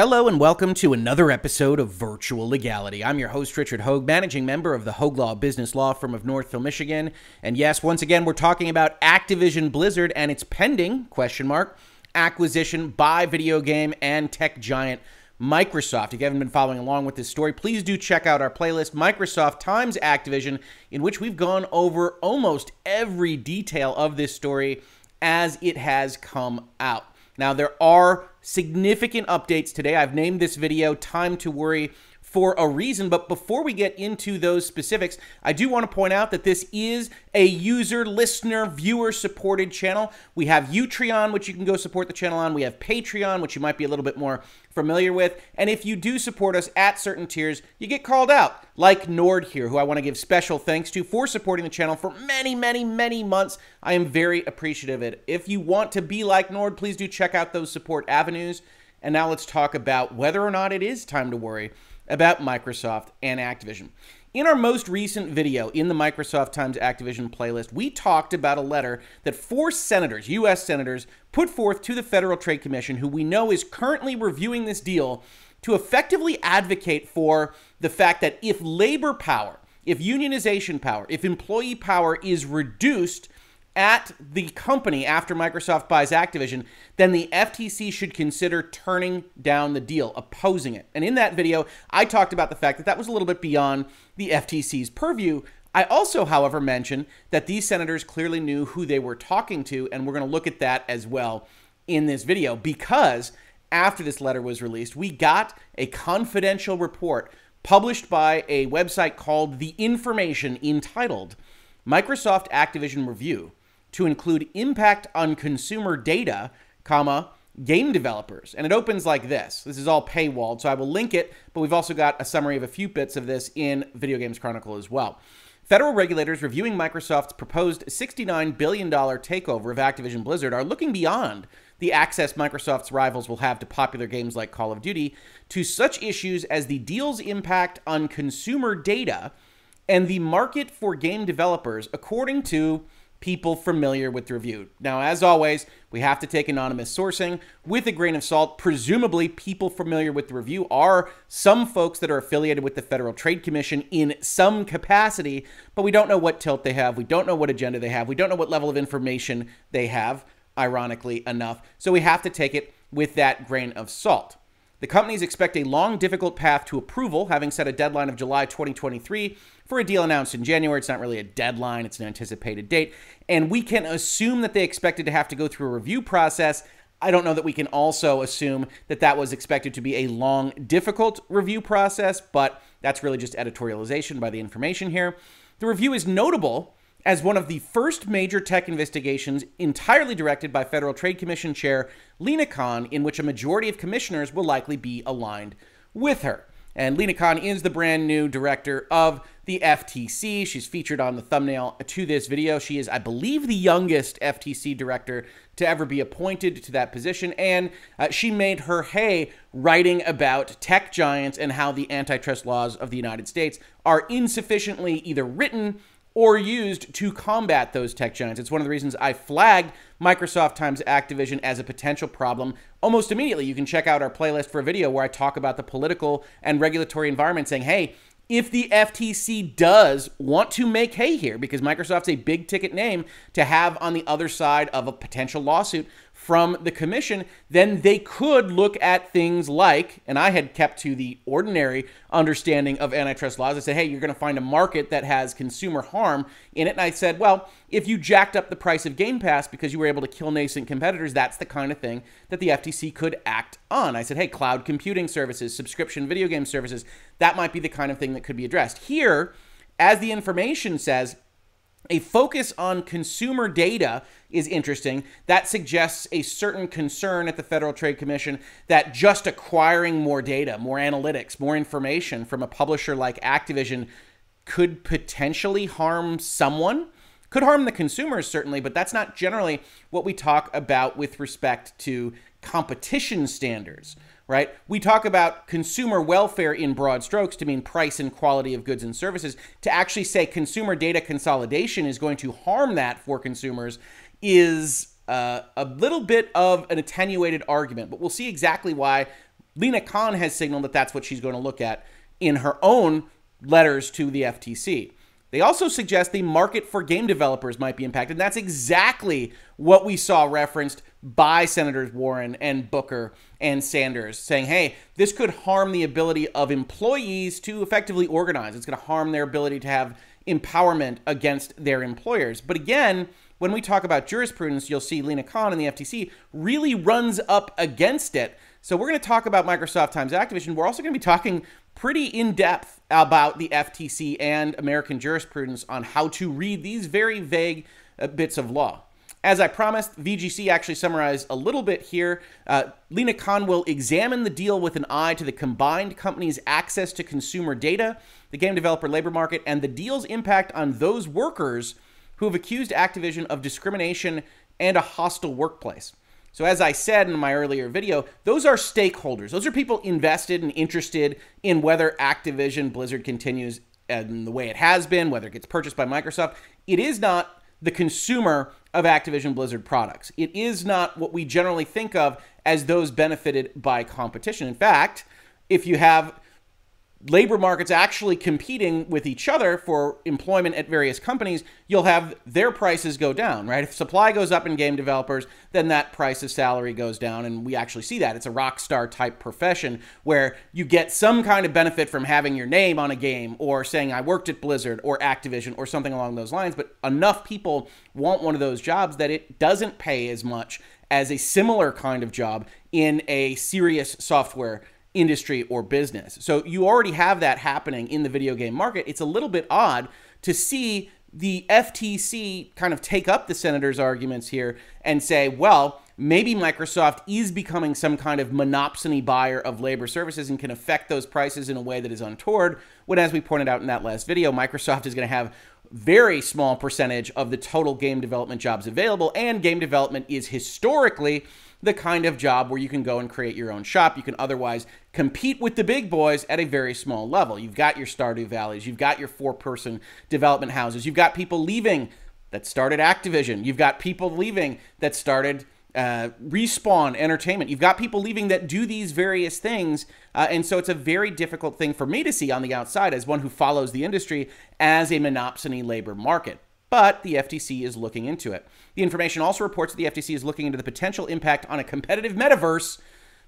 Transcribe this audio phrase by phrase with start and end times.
[0.00, 3.04] Hello and welcome to another episode of Virtual Legality.
[3.04, 6.24] I'm your host, Richard Hogue, managing member of the Hogue Law Business Law Firm of
[6.24, 7.10] Northville, Michigan.
[7.42, 11.76] And yes, once again, we're talking about Activision Blizzard and its pending, question mark,
[12.14, 15.02] acquisition by video game and tech giant
[15.38, 16.14] Microsoft.
[16.14, 18.92] If you haven't been following along with this story, please do check out our playlist,
[18.92, 20.60] Microsoft times Activision,
[20.90, 24.80] in which we've gone over almost every detail of this story
[25.20, 27.04] as it has come out.
[27.36, 29.96] Now, there are significant updates today.
[29.96, 31.92] I've named this video Time to Worry
[32.30, 33.08] for a reason.
[33.08, 36.64] But before we get into those specifics, I do want to point out that this
[36.72, 40.12] is a user, listener, viewer supported channel.
[40.36, 42.54] We have Utreon, which you can go support the channel on.
[42.54, 45.40] We have Patreon, which you might be a little bit more familiar with.
[45.56, 49.44] And if you do support us at certain tiers, you get called out, like Nord
[49.44, 52.54] here, who I want to give special thanks to for supporting the channel for many,
[52.54, 53.58] many, many months.
[53.82, 55.22] I am very appreciative of it.
[55.26, 58.62] If you want to be like Nord, please do check out those support avenues.
[59.02, 61.72] And now let's talk about whether or not it is time to worry
[62.08, 63.90] about Microsoft and Activision.
[64.32, 68.62] In our most recent video in the Microsoft Times Activision playlist, we talked about a
[68.62, 70.64] letter that four senators, U.S.
[70.64, 74.80] senators, put forth to the Federal Trade Commission, who we know is currently reviewing this
[74.80, 75.22] deal
[75.62, 81.74] to effectively advocate for the fact that if labor power, if unionization power, if employee
[81.74, 83.28] power is reduced
[83.76, 86.64] at the company after Microsoft buys Activision,
[86.96, 90.88] then the FTC should consider turning down the deal, opposing it.
[90.94, 93.40] And in that video, I talked about the fact that that was a little bit
[93.40, 95.42] beyond the FTC's purview.
[95.72, 100.04] I also, however, mentioned that these senators clearly knew who they were talking to, and
[100.04, 101.46] we're going to look at that as well
[101.86, 103.32] in this video because
[103.72, 107.32] after this letter was released, we got a confidential report
[107.62, 111.36] published by a website called The Information entitled
[111.86, 113.52] Microsoft Activision Review
[113.92, 116.50] to include impact on consumer data,
[116.84, 117.30] comma,
[117.64, 118.54] game developers.
[118.54, 119.64] And it opens like this.
[119.64, 122.56] This is all paywalled, so I will link it, but we've also got a summary
[122.56, 125.18] of a few bits of this in Video Games Chronicle as well.
[125.64, 131.46] Federal regulators reviewing Microsoft's proposed $69 billion takeover of Activision Blizzard are looking beyond
[131.80, 135.14] the access Microsoft's rivals will have to popular games like Call of Duty
[135.48, 139.32] to such issues as the deal's impact on consumer data
[139.88, 142.84] and the market for game developers, according to
[143.20, 144.68] people familiar with the review.
[144.80, 148.56] Now, as always, we have to take anonymous sourcing with a grain of salt.
[148.56, 153.12] Presumably, people familiar with the review are some folks that are affiliated with the Federal
[153.12, 156.96] Trade Commission in some capacity, but we don't know what tilt they have.
[156.96, 158.08] We don't know what agenda they have.
[158.08, 160.24] We don't know what level of information they have,
[160.60, 161.62] ironically enough.
[161.78, 164.36] So we have to take it with that grain of salt.
[164.80, 168.46] The companies expect a long, difficult path to approval, having set a deadline of July
[168.46, 170.78] 2023 for a deal announced in January.
[170.78, 172.94] It's not really a deadline, it's an anticipated date.
[173.28, 176.66] And we can assume that they expected to have to go through a review process.
[177.02, 180.06] I don't know that we can also assume that that was expected to be a
[180.06, 185.16] long, difficult review process, but that's really just editorialization by the information here.
[185.58, 186.74] The review is notable
[187.04, 191.88] as one of the first major tech investigations entirely directed by Federal Trade Commission Chair
[192.18, 195.54] Lina Khan, in which a majority of commissioners will likely be aligned
[195.94, 196.46] with her.
[196.76, 200.46] And Lina Khan is the brand new director of the FTC.
[200.46, 202.60] She's featured on the thumbnail to this video.
[202.60, 207.32] She is, I believe, the youngest FTC director to ever be appointed to that position.
[207.32, 212.76] And uh, she made her hay writing about tech giants and how the antitrust laws
[212.76, 215.80] of the United States are insufficiently either written
[216.20, 218.38] or used to combat those tech giants.
[218.38, 223.10] It's one of the reasons I flagged Microsoft times Activision as a potential problem almost
[223.10, 223.46] immediately.
[223.46, 226.22] You can check out our playlist for a video where I talk about the political
[226.42, 227.94] and regulatory environment saying, hey,
[228.28, 233.06] if the FTC does want to make hay here, because Microsoft's a big ticket name
[233.32, 235.86] to have on the other side of a potential lawsuit
[236.20, 240.94] from the commission, then they could look at things like, and I had kept to
[240.94, 243.56] the ordinary understanding of antitrust laws.
[243.56, 246.72] I said, hey, you're going to find a market that has consumer harm in it.
[246.72, 249.78] And I said, well, if you jacked up the price of Game Pass because you
[249.78, 253.16] were able to kill nascent competitors, that's the kind of thing that the FTC could
[253.24, 253.96] act on.
[253.96, 256.84] I said, hey, cloud computing services, subscription video game services,
[257.18, 258.76] that might be the kind of thing that could be addressed.
[258.76, 259.32] Here,
[259.78, 261.16] as the information says,
[261.90, 265.04] a focus on consumer data is interesting.
[265.26, 268.38] That suggests a certain concern at the Federal Trade Commission
[268.68, 273.88] that just acquiring more data, more analytics, more information from a publisher like Activision
[274.44, 276.86] could potentially harm someone.
[277.28, 279.60] Could harm the consumers, certainly, but that's not generally
[279.90, 283.96] what we talk about with respect to competition standards
[284.30, 284.54] right?
[284.68, 288.84] We talk about consumer welfare in broad strokes to mean price and quality of goods
[288.84, 289.36] and services.
[289.62, 293.80] To actually say consumer data consolidation is going to harm that for consumers
[294.22, 299.08] is uh, a little bit of an attenuated argument, but we'll see exactly why
[299.56, 301.84] Lina Khan has signaled that that's what she's going to look at
[302.20, 303.02] in her own
[303.42, 304.92] letters to the FTC.
[305.30, 308.14] They also suggest the market for game developers might be impacted.
[308.16, 314.46] And that's exactly what we saw referenced by Senators Warren and Booker and Sanders, saying,
[314.46, 318.54] hey, this could harm the ability of employees to effectively organize.
[318.54, 322.40] It's going to harm their ability to have empowerment against their employers.
[322.40, 326.74] But again, when we talk about jurisprudence, you'll see Lina Khan and the FTC really
[326.74, 328.38] runs up against it.
[328.60, 330.54] So we're going to talk about Microsoft times Activision.
[330.54, 331.46] We're also going to be talking
[331.80, 337.20] pretty in depth about the FTC and American jurisprudence on how to read these very
[337.20, 337.64] vague
[337.98, 338.82] uh, bits of law.
[339.24, 342.20] As I promised, VGC actually summarized a little bit here.
[342.46, 346.92] Uh, Lina Khan will examine the deal with an eye to the combined company's access
[346.92, 347.96] to consumer data,
[348.30, 351.76] the game developer labor market, and the deal's impact on those workers
[352.16, 354.22] who have accused Activision of discrimination
[354.58, 355.94] and a hostile workplace.
[356.32, 359.30] So, as I said in my earlier video, those are stakeholders.
[359.30, 364.56] Those are people invested and interested in whether Activision Blizzard continues in the way it
[364.56, 366.34] has been, whether it gets purchased by Microsoft.
[366.66, 370.12] It is not the consumer of Activision Blizzard products.
[370.16, 374.48] It is not what we generally think of as those benefited by competition.
[374.48, 375.04] In fact,
[375.48, 376.18] if you have
[377.08, 382.50] labor markets actually competing with each other for employment at various companies, you'll have their
[382.50, 383.64] prices go down, right?
[383.64, 387.24] If supply goes up in game developers, then that price of salary goes down.
[387.24, 388.16] And we actually see that.
[388.16, 392.36] It's a rock star type profession where you get some kind of benefit from having
[392.36, 395.94] your name on a game or saying, I worked at Blizzard or Activision or something
[395.94, 396.54] along those lines.
[396.54, 400.60] But enough people want one of those jobs that it doesn't pay as much
[400.90, 404.62] as a similar kind of job in a serious software
[404.94, 406.18] industry or business.
[406.20, 408.84] So you already have that happening in the video game market.
[408.86, 409.88] It's a little bit odd
[410.22, 415.82] to see the FTC kind of take up the senator's arguments here and say, well,
[415.96, 420.88] maybe Microsoft is becoming some kind of monopsony buyer of labor services and can affect
[420.88, 422.60] those prices in a way that is untoward.
[422.86, 425.34] When, as we pointed out in that last video, Microsoft is going to have
[425.72, 431.24] very small percentage of the total game development jobs available, and game development is historically
[431.62, 433.96] the kind of job where you can go and create your own shop.
[433.96, 437.38] You can otherwise compete with the big boys at a very small level.
[437.38, 441.42] You've got your Stardew Valleys, you've got your four person development houses, you've got people
[441.42, 441.90] leaving
[442.30, 445.44] that started Activision, you've got people leaving that started.
[445.72, 447.48] Uh, respawn entertainment.
[447.48, 449.86] You've got people leaving that do these various things.
[450.16, 452.92] Uh, and so it's a very difficult thing for me to see on the outside
[452.92, 454.28] as one who follows the industry
[454.58, 456.40] as a monopsony labor market
[456.70, 458.46] but the FTC is looking into it.
[458.74, 461.64] The information also reports that the FTC is looking into the potential impact on a
[461.64, 462.78] competitive metaverse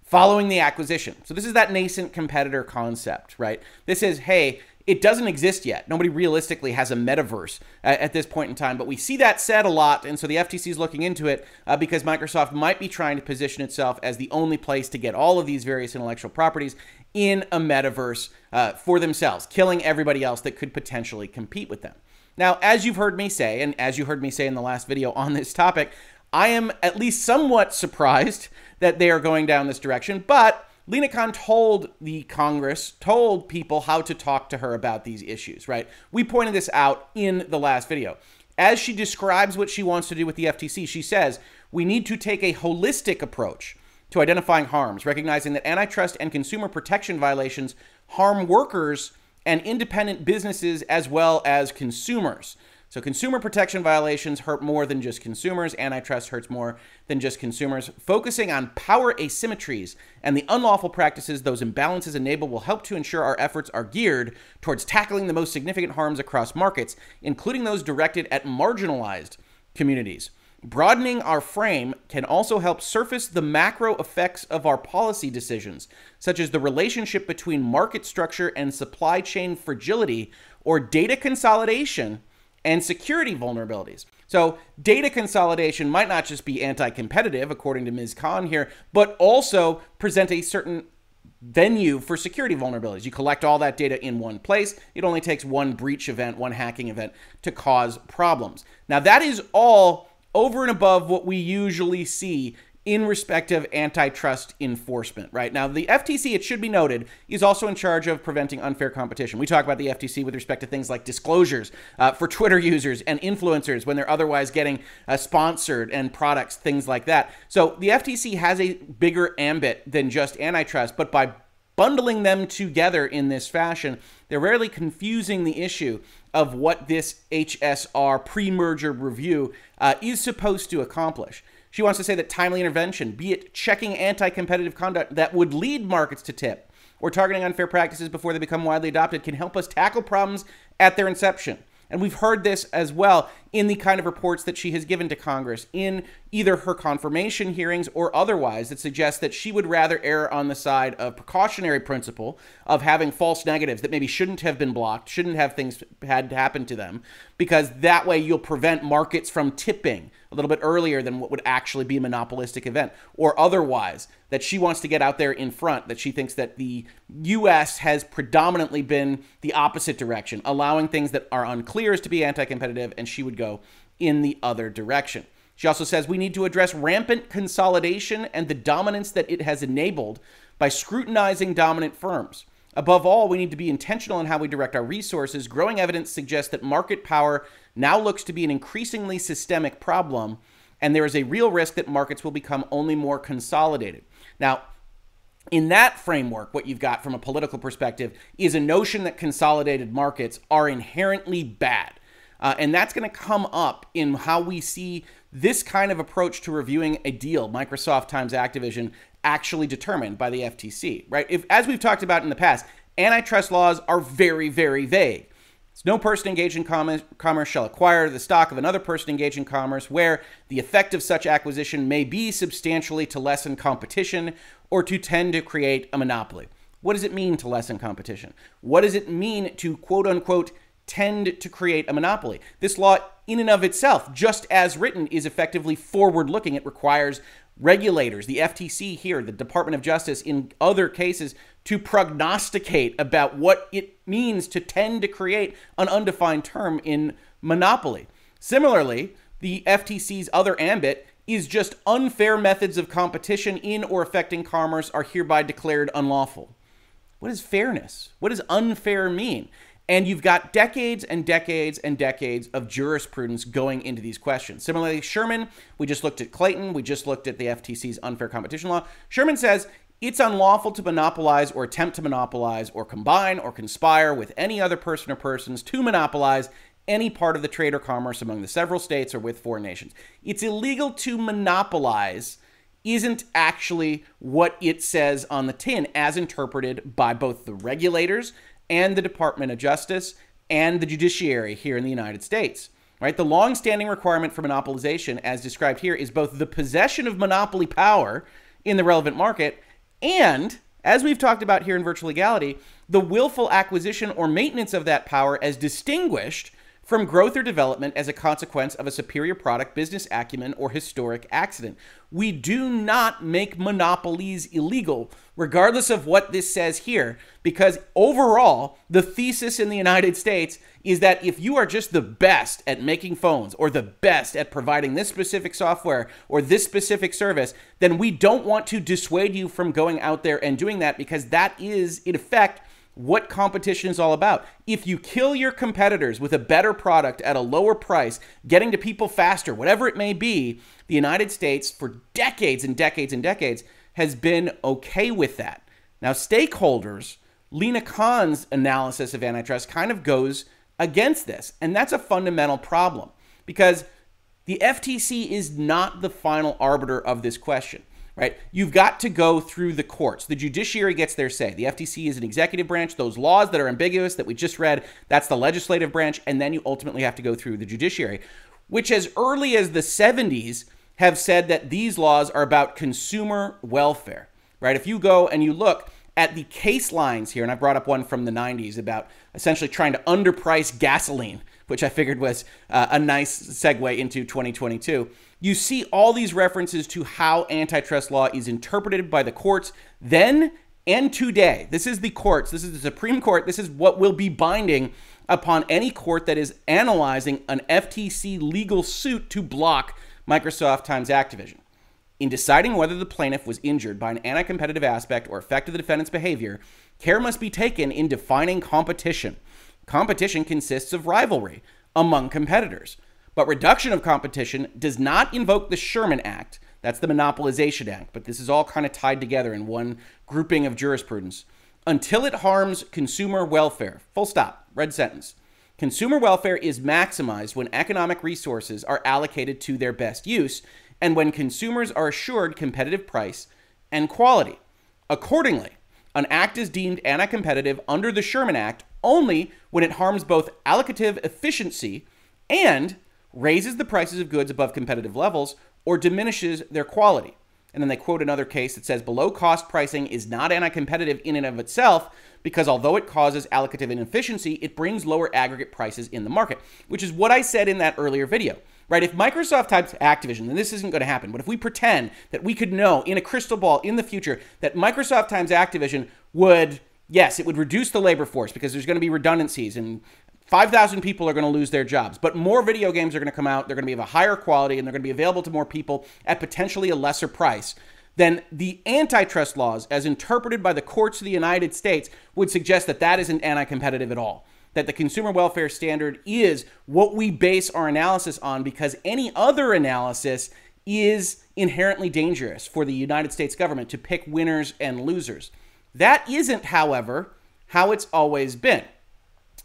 [0.02, 1.16] following the acquisition.
[1.24, 3.60] So this is that nascent competitor concept, right?
[3.86, 5.88] This is, hey, it doesn't exist yet.
[5.88, 9.40] Nobody realistically has a metaverse at, at, this point in time, but we see that
[9.40, 12.80] said a lot, and so the FTC is looking into it uh, because Microsoft might
[12.80, 15.94] be trying to position itself as the only place to get all of these various
[15.94, 16.74] intellectual properties
[17.14, 21.94] in a metaverse uh, for themselves, killing everybody else that could potentially compete with them.
[22.36, 24.88] Now, as you've heard me say, and as you heard me say in the last
[24.88, 25.92] video on this topic,
[26.32, 28.48] I am at least somewhat surprised
[28.80, 33.82] that they are going down this direction, but Lina Khan told the Congress, told people
[33.82, 35.88] how to talk to her about these issues, right?
[36.10, 38.16] We pointed this out in the last video.
[38.58, 41.38] As she describes what she wants to do with the FTC, she says,
[41.70, 43.76] we need to take a holistic approach
[44.10, 47.74] to identifying harms, recognizing that antitrust and consumer protection violations
[48.08, 49.12] harm workers
[49.44, 52.56] and independent businesses as well as consumers.
[52.92, 55.74] So, consumer protection violations hurt more than just consumers.
[55.78, 57.90] Antitrust hurts more than just consumers.
[57.98, 63.24] Focusing on power asymmetries and the unlawful practices those imbalances enable will help to ensure
[63.24, 68.28] our efforts are geared towards tackling the most significant harms across markets, including those directed
[68.30, 69.38] at marginalized
[69.74, 70.28] communities.
[70.64, 75.88] Broadening our frame can also help surface the macro effects of our policy decisions,
[76.20, 80.30] such as the relationship between market structure and supply chain fragility,
[80.64, 82.22] or data consolidation
[82.64, 84.04] and security vulnerabilities.
[84.28, 88.14] So, data consolidation might not just be anti competitive, according to Ms.
[88.14, 90.84] Khan here, but also present a certain
[91.42, 93.04] venue for security vulnerabilities.
[93.04, 94.78] You collect all that data in one place.
[94.94, 98.64] It only takes one breach event, one hacking event to cause problems.
[98.88, 104.54] Now, that is all over and above what we usually see in respect of antitrust
[104.60, 105.52] enforcement, right?
[105.52, 109.38] Now, the FTC, it should be noted, is also in charge of preventing unfair competition.
[109.38, 113.00] We talk about the FTC with respect to things like disclosures uh, for Twitter users
[113.02, 117.30] and influencers when they're otherwise getting uh, sponsored and products, things like that.
[117.48, 121.34] So the FTC has a bigger ambit than just antitrust, but by
[121.76, 123.98] bundling them together in this fashion,
[124.32, 126.00] they're rarely confusing the issue
[126.32, 131.44] of what this HSR pre merger review uh, is supposed to accomplish.
[131.70, 135.52] She wants to say that timely intervention, be it checking anti competitive conduct that would
[135.52, 139.54] lead markets to tip, or targeting unfair practices before they become widely adopted, can help
[139.54, 140.46] us tackle problems
[140.80, 141.58] at their inception.
[141.90, 145.08] And we've heard this as well in the kind of reports that she has given
[145.10, 150.00] to Congress in either her confirmation hearings or otherwise that suggests that she would rather
[150.02, 154.58] err on the side of precautionary principle of having false negatives that maybe shouldn't have
[154.58, 157.02] been blocked, shouldn't have things had happen to them,
[157.36, 161.42] because that way you'll prevent markets from tipping a little bit earlier than what would
[161.44, 165.50] actually be a monopolistic event, or otherwise that she wants to get out there in
[165.50, 166.86] front, that she thinks that the
[167.24, 172.24] US has predominantly been the opposite direction, allowing things that are unclear as to be
[172.24, 173.41] anti competitive, and she would go
[173.98, 175.26] in the other direction.
[175.54, 179.62] She also says we need to address rampant consolidation and the dominance that it has
[179.62, 180.18] enabled
[180.58, 182.46] by scrutinizing dominant firms.
[182.74, 185.46] Above all, we need to be intentional in how we direct our resources.
[185.46, 187.46] Growing evidence suggests that market power
[187.76, 190.38] now looks to be an increasingly systemic problem,
[190.80, 194.04] and there is a real risk that markets will become only more consolidated.
[194.40, 194.62] Now,
[195.50, 199.92] in that framework, what you've got from a political perspective is a notion that consolidated
[199.92, 201.92] markets are inherently bad.
[202.42, 206.40] Uh, and that's going to come up in how we see this kind of approach
[206.42, 208.90] to reviewing a deal, Microsoft times Activision,
[209.22, 211.24] actually determined by the FTC, right?
[211.30, 212.66] If, as we've talked about in the past,
[212.98, 215.28] antitrust laws are very, very vague.
[215.70, 219.38] It's no person engaged in commerce, commerce shall acquire the stock of another person engaged
[219.38, 224.34] in commerce where the effect of such acquisition may be substantially to lessen competition
[224.68, 226.48] or to tend to create a monopoly.
[226.82, 228.34] What does it mean to lessen competition?
[228.60, 230.50] What does it mean to quote unquote
[230.86, 232.40] tend to create a monopoly.
[232.60, 236.54] This law, in and of itself, just as written, is effectively forward looking.
[236.54, 237.20] It requires
[237.58, 241.34] regulators, the FTC here, the Department of Justice, in other cases,
[241.64, 248.08] to prognosticate about what it means to tend to create an undefined term in monopoly.
[248.40, 254.90] Similarly, the FTC's other ambit is just unfair methods of competition in or affecting commerce
[254.90, 256.54] are hereby declared unlawful.
[257.20, 258.08] What is fairness?
[258.18, 259.48] What does unfair mean?
[259.92, 264.64] And you've got decades and decades and decades of jurisprudence going into these questions.
[264.64, 268.70] Similarly, Sherman, we just looked at Clayton, we just looked at the FTC's unfair competition
[268.70, 268.86] law.
[269.10, 269.68] Sherman says
[270.00, 274.78] it's unlawful to monopolize or attempt to monopolize or combine or conspire with any other
[274.78, 276.48] person or persons to monopolize
[276.88, 279.92] any part of the trade or commerce among the several states or with foreign nations.
[280.24, 282.38] It's illegal to monopolize
[282.84, 288.32] isn't actually what it says on the tin as interpreted by both the regulators
[288.72, 290.14] and the Department of Justice
[290.48, 292.70] and the judiciary here in the United States.
[293.00, 293.16] Right?
[293.16, 298.24] The long-standing requirement for monopolization, as described here, is both the possession of monopoly power
[298.64, 299.62] in the relevant market
[300.00, 304.84] and, as we've talked about here in virtual legality, the willful acquisition or maintenance of
[304.84, 306.52] that power as distinguished
[306.82, 311.28] from growth or development as a consequence of a superior product, business acumen, or historic
[311.30, 311.78] accident.
[312.10, 319.00] We do not make monopolies illegal, regardless of what this says here, because overall, the
[319.00, 323.14] thesis in the United States is that if you are just the best at making
[323.14, 328.10] phones or the best at providing this specific software or this specific service, then we
[328.10, 332.00] don't want to dissuade you from going out there and doing that because that is,
[332.00, 332.60] in effect,
[332.94, 334.44] what competition is all about.
[334.66, 338.78] If you kill your competitors with a better product at a lower price, getting to
[338.78, 343.64] people faster, whatever it may be, the United States, for decades and decades and decades,
[343.94, 345.66] has been okay with that.
[346.00, 347.16] Now, stakeholders,
[347.50, 350.44] Lina Khan's analysis of antitrust kind of goes
[350.78, 351.52] against this.
[351.60, 353.10] And that's a fundamental problem
[353.46, 353.84] because
[354.46, 357.82] the FTC is not the final arbiter of this question
[358.16, 358.36] right?
[358.50, 360.26] You've got to go through the courts.
[360.26, 361.54] The judiciary gets their say.
[361.54, 362.96] The FTC is an executive branch.
[362.96, 366.20] Those laws that are ambiguous that we just read, that's the legislative branch.
[366.26, 368.20] And then you ultimately have to go through the judiciary,
[368.68, 370.66] which as early as the 70s
[370.96, 374.28] have said that these laws are about consumer welfare,
[374.60, 374.76] right?
[374.76, 377.86] If you go and you look, at the case lines here, and I brought up
[377.86, 381.42] one from the 90s about essentially trying to underprice gasoline,
[381.72, 385.10] which I figured was uh, a nice segue into 2022
[385.42, 390.52] you see all these references to how antitrust law is interpreted by the courts then
[390.86, 391.66] and today.
[391.70, 394.92] This is the courts, this is the Supreme Court, this is what will be binding
[395.28, 399.98] upon any court that is analyzing an FTC legal suit to block
[400.28, 401.58] Microsoft times Activision.
[402.20, 405.78] In deciding whether the plaintiff was injured by an anti competitive aspect or affected the
[405.78, 406.60] defendant's behavior,
[407.00, 409.36] care must be taken in defining competition.
[409.86, 411.62] Competition consists of rivalry
[411.94, 412.96] among competitors.
[413.34, 416.60] But reduction of competition does not invoke the Sherman Act.
[416.82, 420.66] That's the Monopolization Act, but this is all kind of tied together in one grouping
[420.66, 421.44] of jurisprudence.
[421.86, 424.00] Until it harms consumer welfare.
[424.14, 424.68] Full stop.
[424.74, 425.34] Red sentence.
[425.78, 430.62] Consumer welfare is maximized when economic resources are allocated to their best use,
[431.00, 433.48] and when consumers are assured competitive price
[433.90, 434.58] and quality.
[435.10, 435.70] Accordingly,
[436.14, 440.50] an act is deemed anti competitive under the Sherman Act only when it harms both
[440.64, 442.06] allocative efficiency
[442.48, 442.96] and
[443.32, 447.36] raises the prices of goods above competitive levels or diminishes their quality.
[447.74, 451.20] And then they quote another case that says below cost pricing is not anti competitive
[451.24, 456.08] in and of itself because although it causes allocative inefficiency, it brings lower aggregate prices
[456.08, 458.58] in the market, which is what I said in that earlier video.
[458.88, 459.02] Right?
[459.02, 462.44] If Microsoft types Activision, then this isn't going to happen, but if we pretend that
[462.44, 466.80] we could know in a crystal ball in the future that Microsoft times Activision would,
[467.12, 470.00] yes, it would reduce the labor force because there's going to be redundancies and
[470.46, 473.36] 5,000 people are going to lose their jobs, but more video games are going to
[473.36, 473.68] come out.
[473.68, 475.50] They're going to be of a higher quality and they're going to be available to
[475.50, 477.74] more people at potentially a lesser price.
[478.16, 482.86] Then the antitrust laws, as interpreted by the courts of the United States, would suggest
[482.86, 484.46] that that isn't anti competitive at all.
[484.74, 489.72] That the consumer welfare standard is what we base our analysis on because any other
[489.72, 490.50] analysis
[490.84, 495.50] is inherently dangerous for the United States government to pick winners and losers.
[495.94, 497.34] That isn't, however,
[497.68, 498.84] how it's always been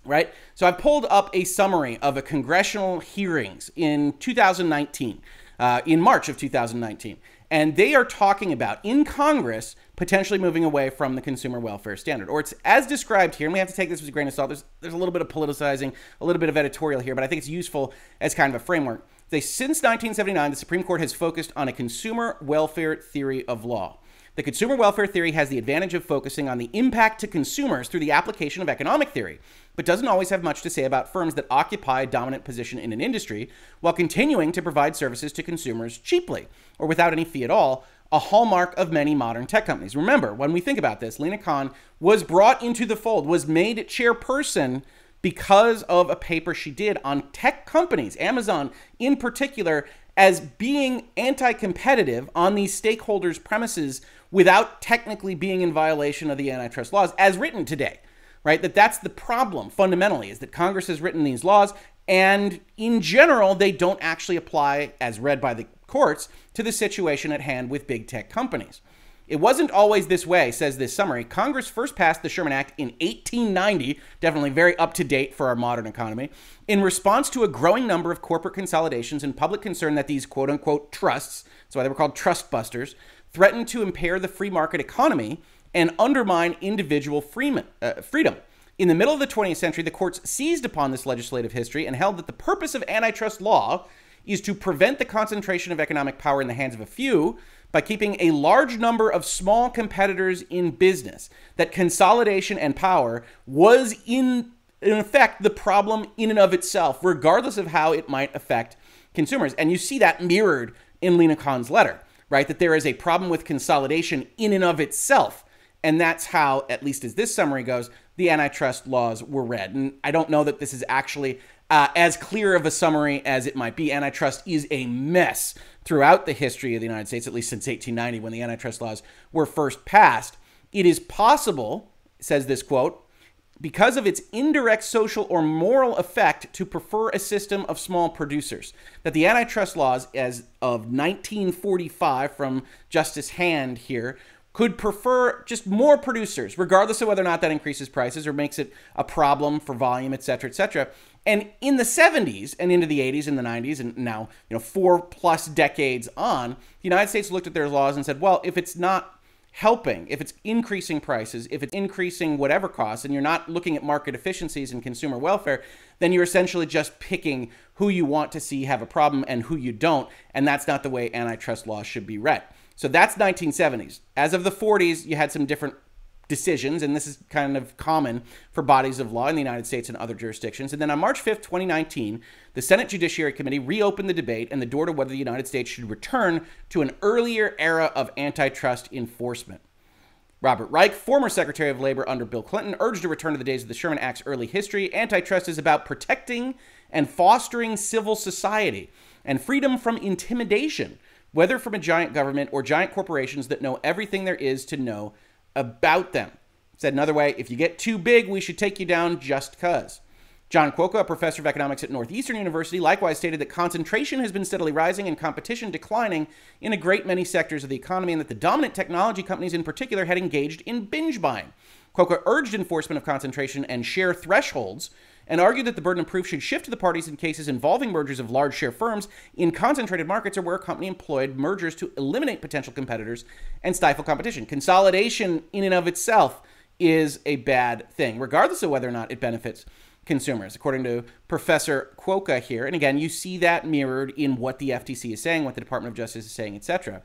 [0.08, 0.34] right?
[0.56, 5.22] So I pulled up a summary of a congressional hearings in 2019,
[5.60, 7.18] uh, in March of 2019.
[7.50, 12.30] And they are talking about in Congress potentially moving away from the consumer welfare standard.
[12.30, 14.34] Or it's as described here, and we have to take this with a grain of
[14.34, 14.50] salt.
[14.50, 17.28] There's, there's a little bit of politicizing, a little bit of editorial here, but I
[17.28, 19.08] think it's useful as kind of a framework.
[19.30, 24.00] They, since 1979, the Supreme Court has focused on a consumer welfare theory of law.
[24.38, 28.02] The consumer welfare theory has the advantage of focusing on the impact to consumers through
[28.02, 29.40] the application of economic theory,
[29.76, 32.94] but doesn't always have much to say about firms that occupy a dominant position in
[32.94, 37.50] an industry while continuing to provide services to consumers cheaply or without any fee at
[37.50, 39.96] all, a hallmark of many modern tech companies.
[39.96, 43.88] Remember, when we think about this, Lina Khan was brought into the fold, was made
[43.88, 44.84] chairperson
[45.24, 48.70] because of a paper she did on tech companies, Amazon
[49.00, 56.30] in particular, as being anti competitive on these stakeholders' premises without technically being in violation
[56.30, 58.00] of the antitrust laws as written today.
[58.44, 58.62] Right?
[58.62, 61.74] That that's the problem fundamentally is that Congress has written these laws
[62.08, 67.32] and in general they don't actually apply as read by the courts to the situation
[67.32, 68.82] at hand with big tech companies.
[69.28, 71.26] It wasn't always this way, says this summary.
[71.26, 75.56] Congress first passed the Sherman Act in 1890, definitely very up to date for our
[75.56, 76.30] modern economy,
[76.66, 80.50] in response to a growing number of corporate consolidations and public concern that these quote
[80.50, 82.96] unquote trusts, that's why they were called trust busters,
[83.38, 85.40] threatened to impair the free market economy
[85.72, 87.24] and undermine individual
[87.84, 88.36] uh, freedom.
[88.80, 91.96] In the middle of the 20th century, the courts seized upon this legislative history and
[91.96, 93.86] held that the purpose of antitrust law
[94.26, 97.38] is to prevent the concentration of economic power in the hands of a few
[97.72, 101.30] by keeping a large number of small competitors in business.
[101.58, 107.58] That consolidation and power was in in effect the problem in and of itself, regardless
[107.58, 108.78] of how it might affect
[109.14, 109.54] consumers.
[109.56, 112.48] And you see that mirrored in Lina Khan's letter, right?
[112.48, 115.46] That there is a problem with consolidation in and of itself.
[115.84, 119.76] And that's how, at least as this summary goes, the antitrust laws were read.
[119.76, 123.46] And I don't know that this is actually uh, as clear of a summary as
[123.46, 123.92] it might be.
[123.92, 128.20] Antitrust is a mess throughout the history of the United States, at least since 1890
[128.20, 130.38] when the antitrust laws were first passed.
[130.72, 133.07] It is possible, says this quote,
[133.60, 138.74] because of its indirect social or moral effect to prefer a system of small producers.
[139.04, 144.18] That the antitrust laws, as of 1945 from Justice Hand here,
[144.54, 148.58] could prefer just more producers, regardless of whether or not that increases prices or makes
[148.58, 150.88] it a problem for volume, et cetera, et cetera.
[151.28, 154.60] And in the 70s and into the 80s and the 90s, and now, you know,
[154.60, 158.58] four plus decades on, the United States looked at their laws and said, well, if
[158.58, 159.17] it's not
[159.58, 163.82] helping, if it's increasing prices, if it's increasing whatever costs, and you're not looking at
[163.82, 165.64] market efficiencies and consumer welfare,
[165.98, 169.56] then you're essentially just picking who you want to see have a problem and who
[169.56, 170.08] you don't.
[170.32, 172.44] And that's not the way antitrust law should be read.
[172.76, 174.02] So that's 1970s.
[174.16, 175.74] As of the 40s, you had some different
[176.28, 179.90] decisions, and this is kind of common for bodies of law in the United States
[179.90, 180.74] and other jurisdictions.
[180.74, 182.22] And then on March 5th, 2019,
[182.54, 185.70] the Senate Judiciary Committee reopened the debate and the door to whether the United States
[185.70, 189.62] should return to an earlier era of antitrust enforcement.
[190.40, 193.64] Robert Reich, former Secretary of Labor under Bill Clinton, urged a return to the days
[193.64, 194.94] of the Sherman Act's early history.
[194.94, 196.54] Antitrust is about protecting
[196.92, 198.92] and fostering civil society
[199.26, 201.00] and freedom from intimidation
[201.38, 205.14] whether from a giant government or giant corporations that know everything there is to know
[205.58, 206.32] about them.
[206.78, 210.00] Said another way, if you get too big, we should take you down just cuz.
[210.50, 214.46] John Kwoka, a professor of economics at Northeastern University, likewise stated that concentration has been
[214.46, 216.28] steadily rising and competition declining
[216.62, 219.64] in a great many sectors of the economy, and that the dominant technology companies in
[219.64, 221.52] particular had engaged in binge buying.
[221.94, 224.92] Kwoka urged enforcement of concentration and share thresholds
[225.28, 227.92] and argued that the burden of proof should shift to the parties in cases involving
[227.92, 231.92] mergers of large share firms in concentrated markets or where a company employed mergers to
[231.98, 233.26] eliminate potential competitors
[233.64, 234.46] and stifle competition.
[234.46, 236.42] Consolidation, in and of itself,
[236.80, 239.66] is a bad thing, regardless of whether or not it benefits
[240.06, 242.66] consumers, according to Professor Kwoka here.
[242.66, 245.92] And again, you see that mirrored in what the FTC is saying, what the Department
[245.92, 247.04] of Justice is saying, etc.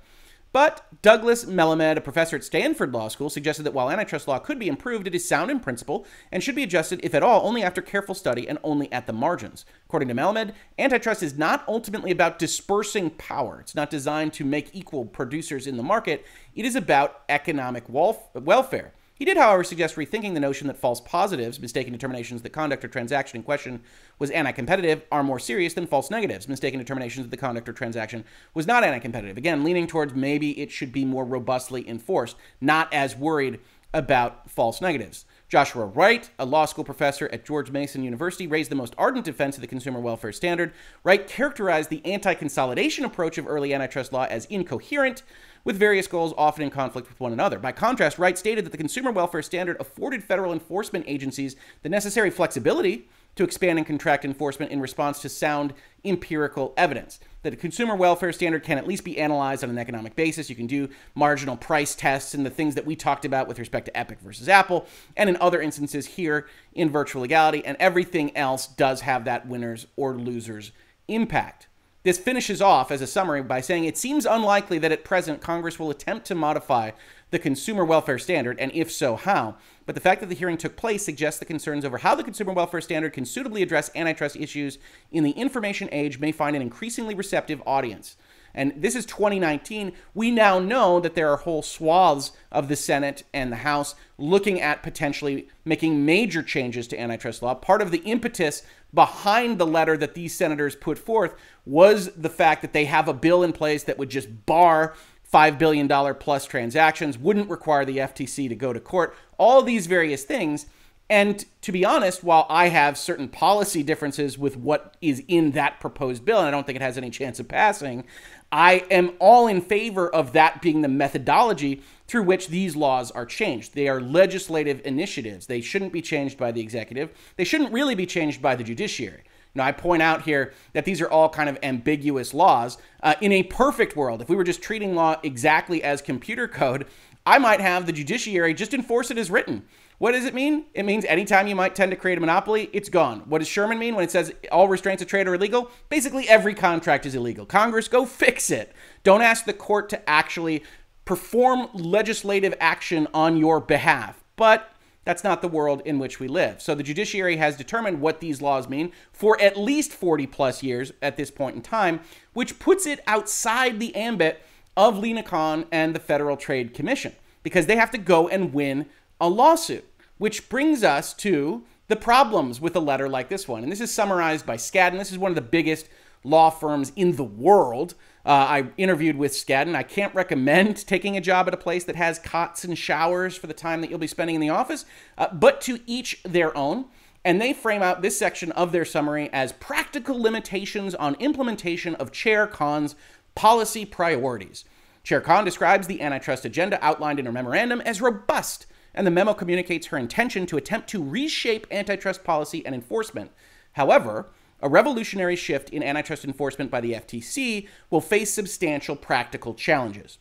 [0.52, 4.58] But Douglas Melamed, a professor at Stanford Law School, suggested that while antitrust law could
[4.58, 7.62] be improved, it is sound in principle and should be adjusted, if at all, only
[7.62, 9.64] after careful study and only at the margins.
[9.86, 13.60] According to Melamed, antitrust is not ultimately about dispersing power.
[13.60, 16.26] It's not designed to make equal producers in the market.
[16.54, 18.92] It is about economic welfare.
[19.14, 22.88] He did, however, suggest rethinking the notion that false positives, mistaken determinations that conduct or
[22.88, 23.82] transaction in question
[24.18, 27.72] was anti competitive, are more serious than false negatives, mistaken determinations that the conduct or
[27.72, 29.36] transaction was not anti competitive.
[29.36, 33.60] Again, leaning towards maybe it should be more robustly enforced, not as worried
[33.94, 35.26] about false negatives.
[35.48, 39.56] Joshua Wright, a law school professor at George Mason University, raised the most ardent defense
[39.56, 40.72] of the consumer welfare standard.
[41.04, 45.22] Wright characterized the anti consolidation approach of early antitrust law as incoherent,
[45.64, 47.58] with various goals often in conflict with one another.
[47.58, 52.30] By contrast, Wright stated that the consumer welfare standard afforded federal enforcement agencies the necessary
[52.30, 55.72] flexibility to expand and contract enforcement in response to sound
[56.04, 57.18] empirical evidence.
[57.42, 60.50] That a consumer welfare standard can at least be analyzed on an economic basis.
[60.50, 63.86] You can do marginal price tests and the things that we talked about with respect
[63.86, 68.66] to Epic versus Apple, and in other instances here in virtual legality, and everything else
[68.66, 70.72] does have that winners or losers
[71.08, 71.68] impact.
[72.04, 75.78] This finishes off as a summary by saying it seems unlikely that at present Congress
[75.78, 76.90] will attempt to modify
[77.30, 79.56] the consumer welfare standard, and if so, how.
[79.86, 82.52] But the fact that the hearing took place suggests the concerns over how the consumer
[82.52, 84.78] welfare standard can suitably address antitrust issues
[85.12, 88.16] in the information age may find an increasingly receptive audience.
[88.54, 89.92] And this is 2019.
[90.14, 94.60] We now know that there are whole swaths of the Senate and the House looking
[94.60, 97.54] at potentially making major changes to antitrust law.
[97.54, 98.62] Part of the impetus
[98.94, 101.34] behind the letter that these senators put forth
[101.64, 104.94] was the fact that they have a bill in place that would just bar
[105.32, 110.24] $5 billion plus transactions, wouldn't require the FTC to go to court, all these various
[110.24, 110.66] things.
[111.08, 115.80] And to be honest, while I have certain policy differences with what is in that
[115.80, 118.04] proposed bill, and I don't think it has any chance of passing,
[118.52, 123.24] I am all in favor of that being the methodology through which these laws are
[123.24, 123.74] changed.
[123.74, 125.46] They are legislative initiatives.
[125.46, 127.10] They shouldn't be changed by the executive.
[127.36, 129.22] They shouldn't really be changed by the judiciary.
[129.54, 132.78] Now, I point out here that these are all kind of ambiguous laws.
[133.02, 136.86] Uh, in a perfect world, if we were just treating law exactly as computer code,
[137.24, 139.64] I might have the judiciary just enforce it as written.
[140.02, 140.64] What does it mean?
[140.74, 143.20] It means anytime you might tend to create a monopoly, it's gone.
[143.20, 145.70] What does Sherman mean when it says all restraints of trade are illegal?
[145.90, 147.46] Basically, every contract is illegal.
[147.46, 148.74] Congress, go fix it.
[149.04, 150.64] Don't ask the court to actually
[151.04, 154.24] perform legislative action on your behalf.
[154.34, 156.60] But that's not the world in which we live.
[156.60, 160.92] So the judiciary has determined what these laws mean for at least 40 plus years
[161.00, 162.00] at this point in time,
[162.32, 164.42] which puts it outside the ambit
[164.76, 168.86] of Lina Khan and the Federal Trade Commission because they have to go and win
[169.22, 169.84] a lawsuit.
[170.18, 173.62] Which brings us to the problems with a letter like this one.
[173.62, 174.98] And this is summarized by Skadden.
[174.98, 175.88] This is one of the biggest
[176.24, 177.94] law firms in the world.
[178.24, 179.74] Uh, I interviewed with Skadden.
[179.74, 183.46] I can't recommend taking a job at a place that has cots and showers for
[183.46, 184.84] the time that you'll be spending in the office,
[185.18, 186.86] uh, but to each their own.
[187.24, 192.10] And they frame out this section of their summary as practical limitations on implementation of
[192.10, 192.96] Chair Khan's
[193.34, 194.64] policy priorities.
[195.04, 199.34] Chair Khan describes the antitrust agenda outlined in her memorandum as robust and the memo
[199.34, 203.30] communicates her intention to attempt to reshape antitrust policy and enforcement.
[203.72, 204.26] However,
[204.60, 210.18] a revolutionary shift in antitrust enforcement by the FTC will face substantial practical challenges.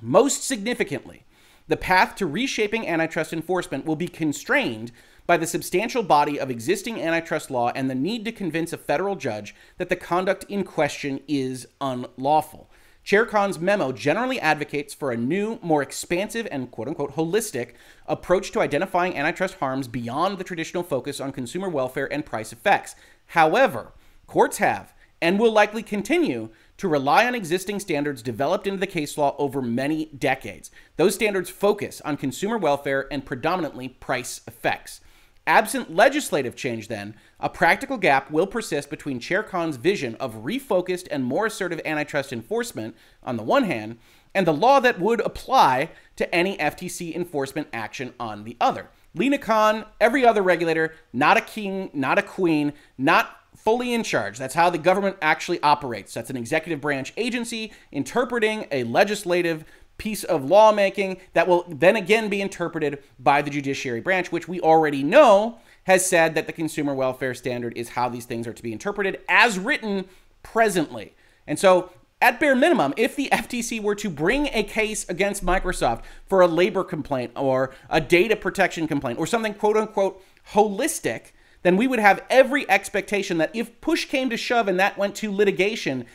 [0.00, 1.24] Most significantly,
[1.68, 4.90] the path to reshaping antitrust enforcement will be constrained
[5.26, 9.14] by the substantial body of existing antitrust law and the need to convince a federal
[9.14, 12.68] judge that the conduct in question is unlawful.
[13.02, 17.72] Chair Khan's memo generally advocates for a new, more expansive and quote unquote holistic
[18.06, 22.94] approach to identifying antitrust harms beyond the traditional focus on consumer welfare and price effects.
[23.26, 23.92] However,
[24.26, 29.18] courts have and will likely continue to rely on existing standards developed into the case
[29.18, 30.70] law over many decades.
[30.96, 35.00] Those standards focus on consumer welfare and predominantly price effects.
[35.46, 41.08] Absent legislative change, then, a practical gap will persist between Chair Khan's vision of refocused
[41.10, 43.98] and more assertive antitrust enforcement on the one hand,
[44.34, 48.90] and the law that would apply to any FTC enforcement action on the other.
[49.14, 54.38] Lina Khan, every other regulator, not a king, not a queen, not fully in charge.
[54.38, 56.14] That's how the government actually operates.
[56.14, 59.64] That's an executive branch agency interpreting a legislative
[60.00, 64.58] piece of lawmaking that will then again be interpreted by the judiciary branch, which we
[64.58, 68.62] already know has said that the consumer welfare standard is how these things are to
[68.62, 70.06] be interpreted as written
[70.42, 71.14] presently.
[71.46, 71.90] And so,
[72.22, 76.46] at bare minimum, if the FTC were to bring a case against Microsoft for a
[76.46, 81.32] labor complaint or a data protection complaint or something quote unquote holistic,
[81.62, 85.14] then we would have every expectation that if push came to shove and that went
[85.16, 86.06] to litigation,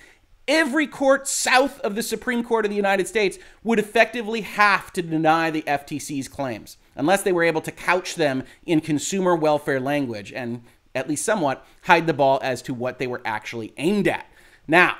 [0.48, 5.02] every court south of the Supreme Court of the United States would effectively have to
[5.02, 10.32] deny the FTC's claims unless they were able to couch them in consumer welfare language
[10.32, 10.62] and
[10.94, 14.26] at least somewhat hide the ball as to what they were actually aimed at.
[14.68, 14.96] Now,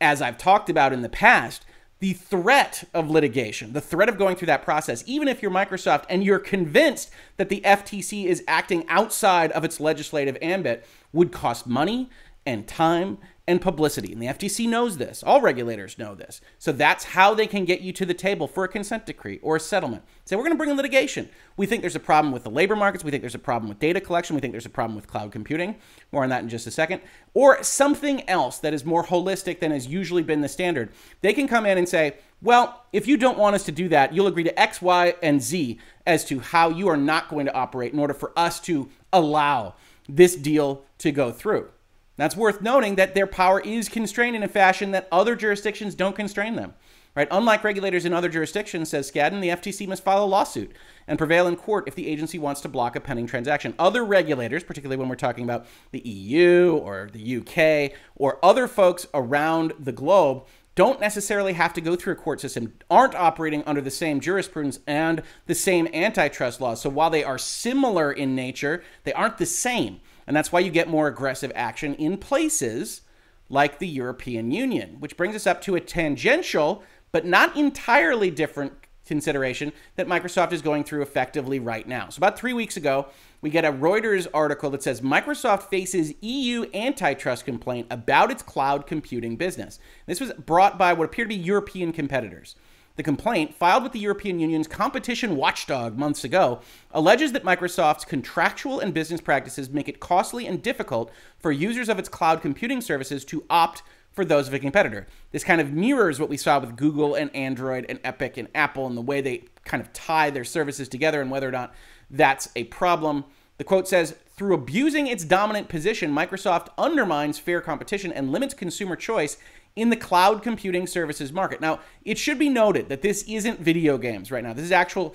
[0.00, 1.64] as I've talked about in the past,
[1.98, 6.04] the threat of litigation, the threat of going through that process, even if you're Microsoft
[6.08, 11.66] and you're convinced that the FTC is acting outside of its legislative ambit, would cost
[11.66, 12.10] money
[12.46, 14.12] and time and publicity.
[14.12, 15.22] And the FTC knows this.
[15.22, 16.40] All regulators know this.
[16.58, 19.56] So that's how they can get you to the table for a consent decree or
[19.56, 20.04] a settlement.
[20.24, 21.28] Say, we're going to bring in litigation.
[21.56, 23.02] We think there's a problem with the labor markets.
[23.02, 24.36] We think there's a problem with data collection.
[24.36, 25.76] We think there's a problem with cloud computing.
[26.12, 27.02] More on that in just a second.
[27.34, 30.90] Or something else that is more holistic than has usually been the standard.
[31.20, 34.14] They can come in and say, well, if you don't want us to do that,
[34.14, 37.54] you'll agree to X, Y, and Z as to how you are not going to
[37.54, 39.74] operate in order for us to allow
[40.08, 41.68] this deal to go through.
[42.22, 46.14] That's worth noting that their power is constrained in a fashion that other jurisdictions don't
[46.14, 46.74] constrain them.
[47.16, 47.26] Right?
[47.32, 50.70] Unlike regulators in other jurisdictions, says Skadden, the FTC must file a lawsuit
[51.08, 53.74] and prevail in court if the agency wants to block a pending transaction.
[53.76, 59.04] Other regulators, particularly when we're talking about the EU or the UK or other folks
[59.12, 63.80] around the globe, don't necessarily have to go through a court system, aren't operating under
[63.80, 66.80] the same jurisprudence and the same antitrust laws.
[66.80, 70.00] So while they are similar in nature, they aren't the same.
[70.32, 73.02] And that's why you get more aggressive action in places
[73.50, 78.72] like the European Union, which brings us up to a tangential but not entirely different
[79.04, 82.08] consideration that Microsoft is going through effectively right now.
[82.08, 83.08] So, about three weeks ago,
[83.42, 88.86] we get a Reuters article that says Microsoft faces EU antitrust complaint about its cloud
[88.86, 89.78] computing business.
[90.06, 92.56] This was brought by what appear to be European competitors.
[92.96, 98.80] The complaint, filed with the European Union's competition watchdog months ago, alleges that Microsoft's contractual
[98.80, 103.24] and business practices make it costly and difficult for users of its cloud computing services
[103.24, 105.06] to opt for those of a competitor.
[105.30, 108.86] This kind of mirrors what we saw with Google and Android and Epic and Apple
[108.86, 111.74] and the way they kind of tie their services together and whether or not
[112.10, 113.24] that's a problem.
[113.56, 118.96] The quote says, through abusing its dominant position, Microsoft undermines fair competition and limits consumer
[118.96, 119.36] choice
[119.76, 121.60] in the cloud computing services market.
[121.60, 124.52] Now, it should be noted that this isn't video games right now.
[124.52, 125.14] This is actual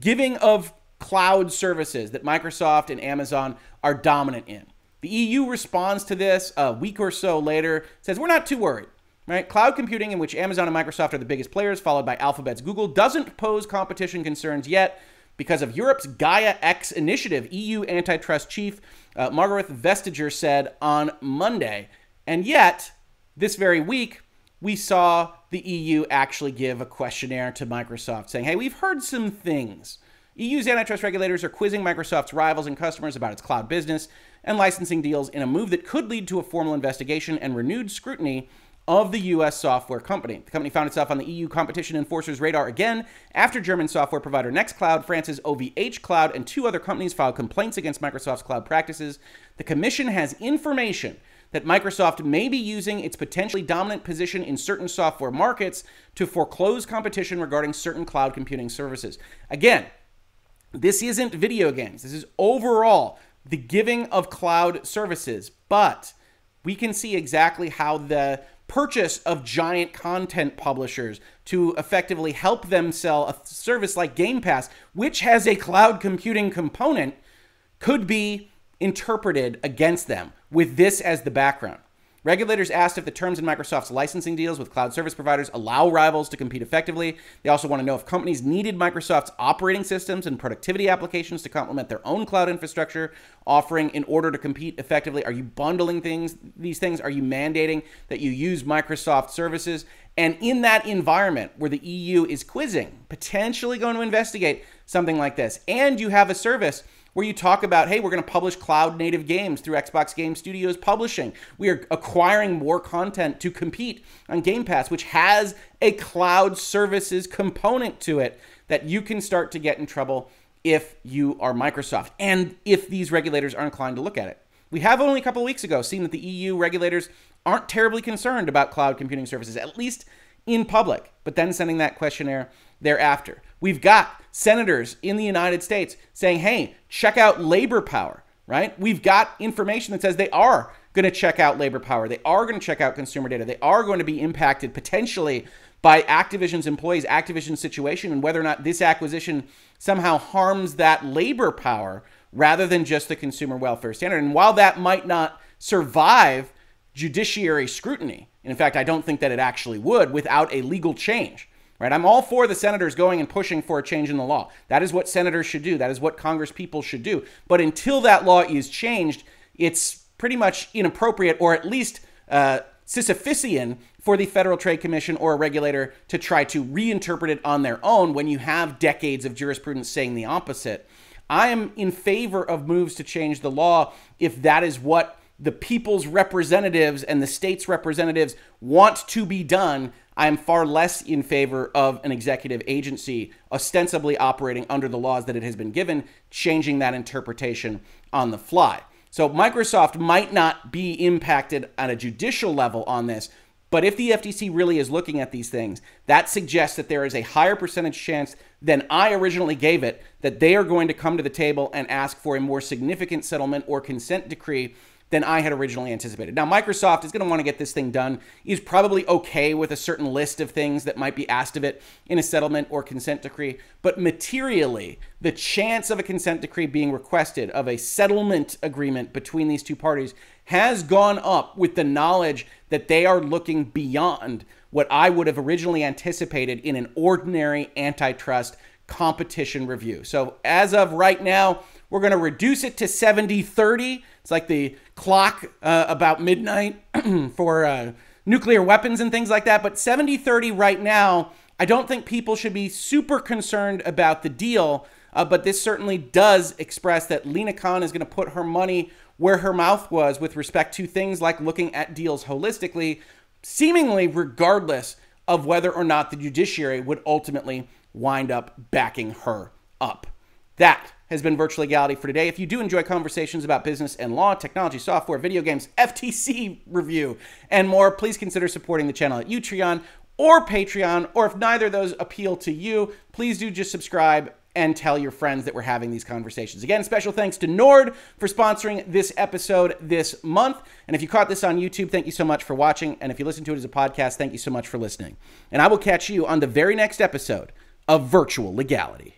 [0.00, 4.66] giving of cloud services that Microsoft and Amazon are dominant in.
[5.00, 8.88] The EU responds to this a week or so later, says, We're not too worried.
[9.26, 9.46] Right?
[9.46, 12.88] Cloud computing, in which Amazon and Microsoft are the biggest players, followed by Alphabet's Google,
[12.88, 15.02] doesn't pose competition concerns yet
[15.36, 18.80] because of Europe's Gaia X initiative, EU antitrust chief
[19.16, 21.88] uh, Margrethe Vestager said on Monday.
[22.26, 22.90] And yet,
[23.38, 24.22] this very week,
[24.60, 29.30] we saw the EU actually give a questionnaire to Microsoft saying, hey, we've heard some
[29.30, 29.98] things.
[30.34, 34.08] EU's antitrust regulators are quizzing Microsoft's rivals and customers about its cloud business
[34.42, 37.90] and licensing deals in a move that could lead to a formal investigation and renewed
[37.90, 38.48] scrutiny
[38.88, 40.42] of the US software company.
[40.44, 44.50] The company found itself on the EU competition enforcer's radar again after German software provider
[44.50, 49.18] Nextcloud, France's OVH Cloud, and two other companies filed complaints against Microsoft's cloud practices.
[49.58, 51.18] The commission has information
[51.50, 55.84] that Microsoft may be using its potentially dominant position in certain software markets
[56.14, 59.18] to foreclose competition regarding certain cloud computing services.
[59.50, 59.86] Again,
[60.72, 62.02] this isn't video games.
[62.02, 66.12] This is overall the giving of cloud services, but
[66.64, 72.92] we can see exactly how the purchase of giant content publishers to effectively help them
[72.92, 77.14] sell a service like Game Pass, which has a cloud computing component,
[77.78, 81.80] could be interpreted against them with this as the background.
[82.24, 86.28] Regulators asked if the terms in Microsoft's licensing deals with cloud service providers allow rivals
[86.28, 87.16] to compete effectively.
[87.42, 91.48] They also want to know if companies needed Microsoft's operating systems and productivity applications to
[91.48, 93.14] complement their own cloud infrastructure
[93.46, 95.24] offering in order to compete effectively.
[95.24, 97.00] Are you bundling things these things?
[97.00, 99.86] Are you mandating that you use Microsoft services?
[100.16, 105.36] And in that environment where the EU is quizzing, potentially going to investigate something like
[105.36, 106.82] this, and you have a service
[107.12, 110.34] where you talk about, hey, we're going to publish cloud native games through Xbox Game
[110.34, 111.32] Studios Publishing.
[111.56, 117.26] We are acquiring more content to compete on Game Pass, which has a cloud services
[117.26, 120.30] component to it that you can start to get in trouble
[120.64, 124.38] if you are Microsoft and if these regulators are inclined to look at it.
[124.70, 127.08] We have only a couple of weeks ago seen that the EU regulators
[127.46, 130.04] aren't terribly concerned about cloud computing services, at least
[130.46, 133.42] in public, but then sending that questionnaire thereafter.
[133.60, 138.22] We've got senators in the United States saying, hey, check out labor power.
[138.48, 138.78] right?
[138.80, 142.08] We've got information that says they are going to check out labor power.
[142.08, 143.44] They are going to check out consumer data.
[143.44, 145.46] They are going to be impacted potentially
[145.82, 149.46] by Activision's employees, Activision's situation, and whether or not this acquisition
[149.78, 154.18] somehow harms that labor power rather than just the consumer welfare standard.
[154.24, 156.52] And while that might not survive
[156.94, 161.47] judiciary scrutiny, in fact, I don't think that it actually would without a legal change.
[161.78, 161.92] Right?
[161.92, 164.50] I'm all for the senators going and pushing for a change in the law.
[164.66, 165.78] That is what senators should do.
[165.78, 167.24] That is what Congress people should do.
[167.46, 169.22] But until that law is changed,
[169.54, 175.34] it's pretty much inappropriate or at least uh, Sisyphusian for the Federal Trade Commission or
[175.34, 179.34] a regulator to try to reinterpret it on their own when you have decades of
[179.34, 180.88] jurisprudence saying the opposite.
[181.30, 185.52] I am in favor of moves to change the law if that is what the
[185.52, 189.92] people's representatives and the state's representatives want to be done.
[190.16, 195.26] I am far less in favor of an executive agency ostensibly operating under the laws
[195.26, 197.80] that it has been given, changing that interpretation
[198.12, 198.82] on the fly.
[199.10, 203.30] So Microsoft might not be impacted at a judicial level on this,
[203.70, 207.14] but if the FTC really is looking at these things, that suggests that there is
[207.14, 211.16] a higher percentage chance than I originally gave it that they are going to come
[211.16, 214.74] to the table and ask for a more significant settlement or consent decree
[215.10, 216.34] than I had originally anticipated.
[216.34, 218.20] Now, Microsoft is going to want to get this thing done.
[218.44, 221.82] Is probably okay with a certain list of things that might be asked of it
[222.06, 226.92] in a settlement or consent decree, but materially, the chance of a consent decree being
[226.92, 230.14] requested of a settlement agreement between these two parties
[230.46, 235.38] has gone up with the knowledge that they are looking beyond what I would have
[235.38, 240.04] originally anticipated in an ordinary antitrust competition review.
[240.04, 244.04] So, as of right now, we're going to reduce it to 70 30.
[244.20, 246.82] It's like the clock uh, about midnight
[247.34, 247.92] for uh,
[248.26, 249.62] nuclear weapons and things like that.
[249.62, 254.28] But 70 30 right now, I don't think people should be super concerned about the
[254.28, 254.86] deal.
[255.12, 258.90] Uh, but this certainly does express that Lina Khan is going to put her money
[259.16, 263.00] where her mouth was with respect to things like looking at deals holistically,
[263.42, 264.96] seemingly regardless
[265.26, 270.06] of whether or not the judiciary would ultimately wind up backing her up.
[270.56, 272.28] That has been Virtual Legality for today.
[272.28, 277.18] If you do enjoy conversations about business and law, technology, software, video games, FTC review,
[277.50, 279.82] and more, please consider supporting the channel at Utreon
[280.16, 281.08] or Patreon.
[281.14, 285.12] Or if neither of those appeal to you, please do just subscribe and tell your
[285.12, 286.64] friends that we're having these conversations.
[286.64, 290.60] Again, special thanks to Nord for sponsoring this episode this month.
[290.88, 292.96] And if you caught this on YouTube, thank you so much for watching.
[293.00, 295.16] And if you listen to it as a podcast, thank you so much for listening.
[295.52, 297.52] And I will catch you on the very next episode
[297.86, 299.17] of Virtual Legality.